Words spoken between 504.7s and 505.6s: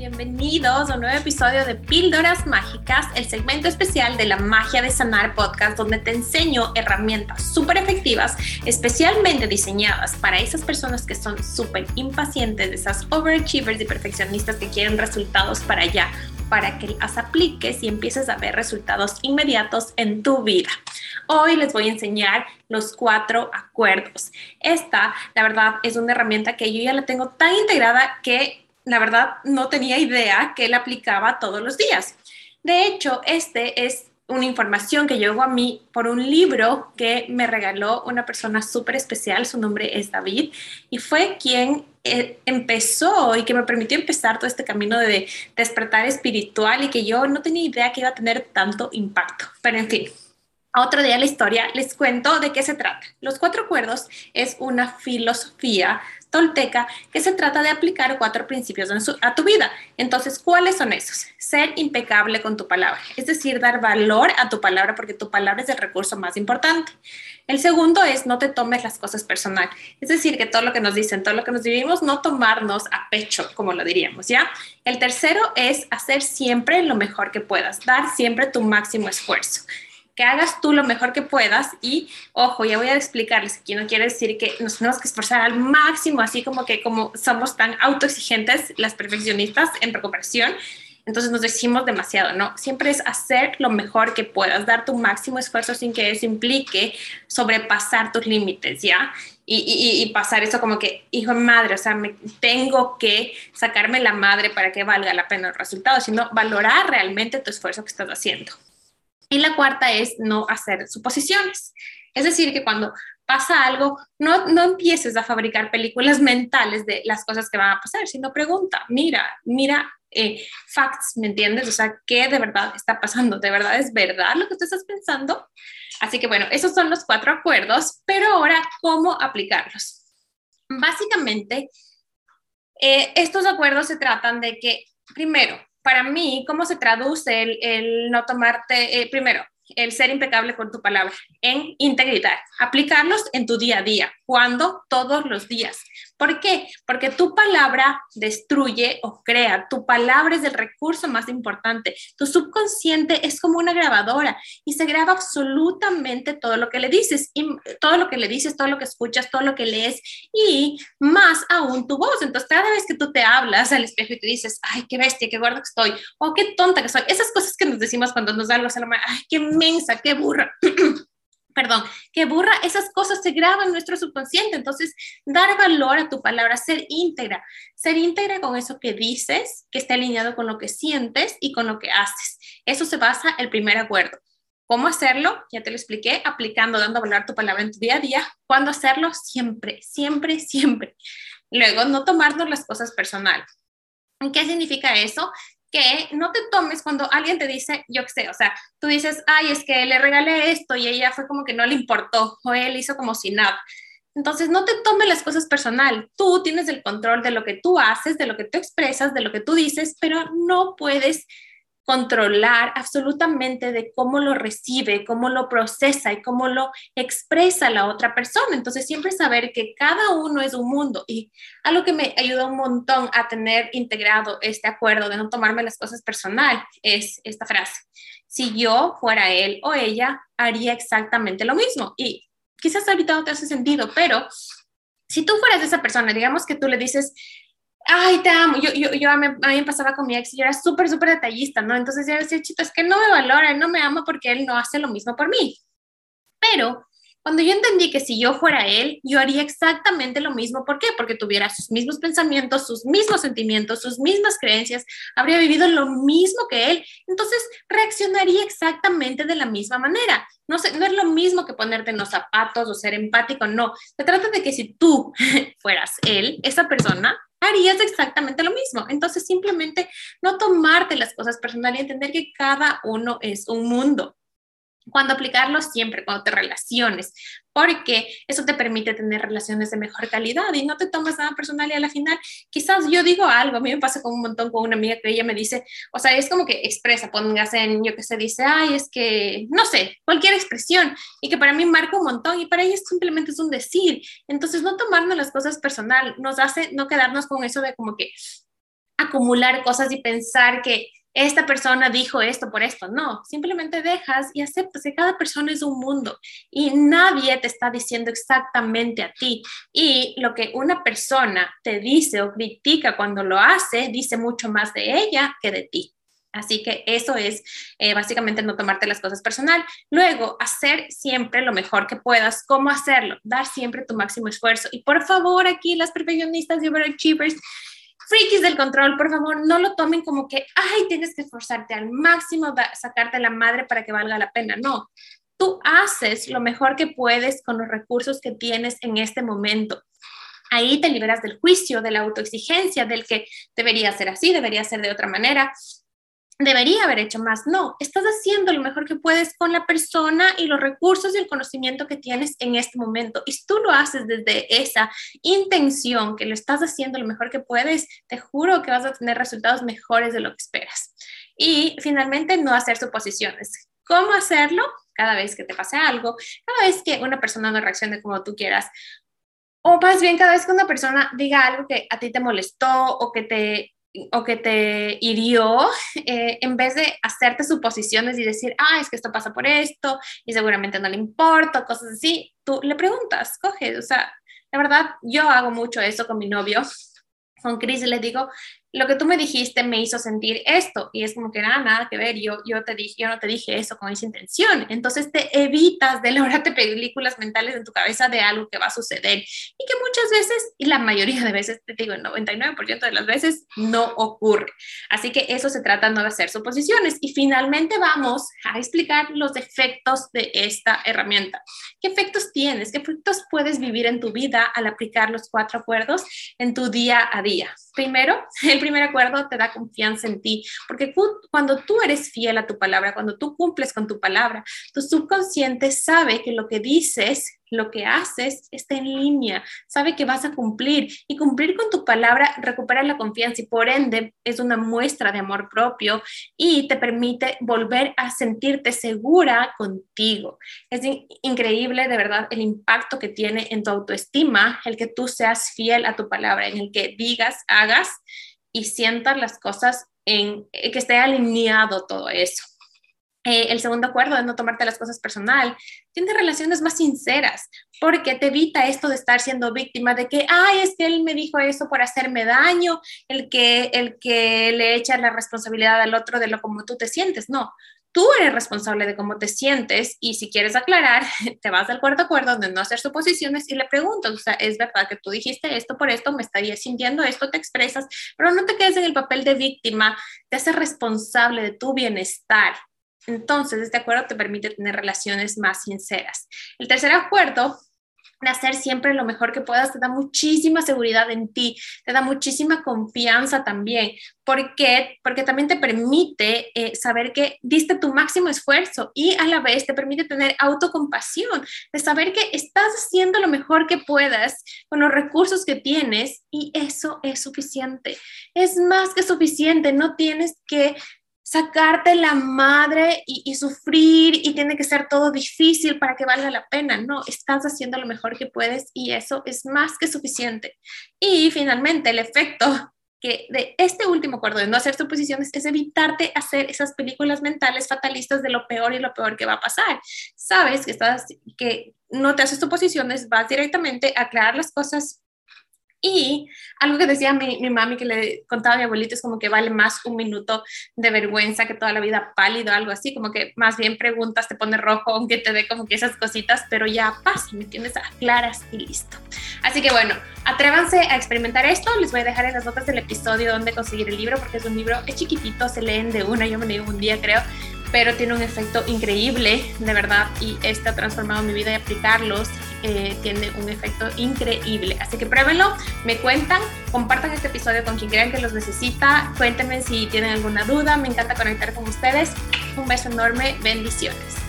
los recursos que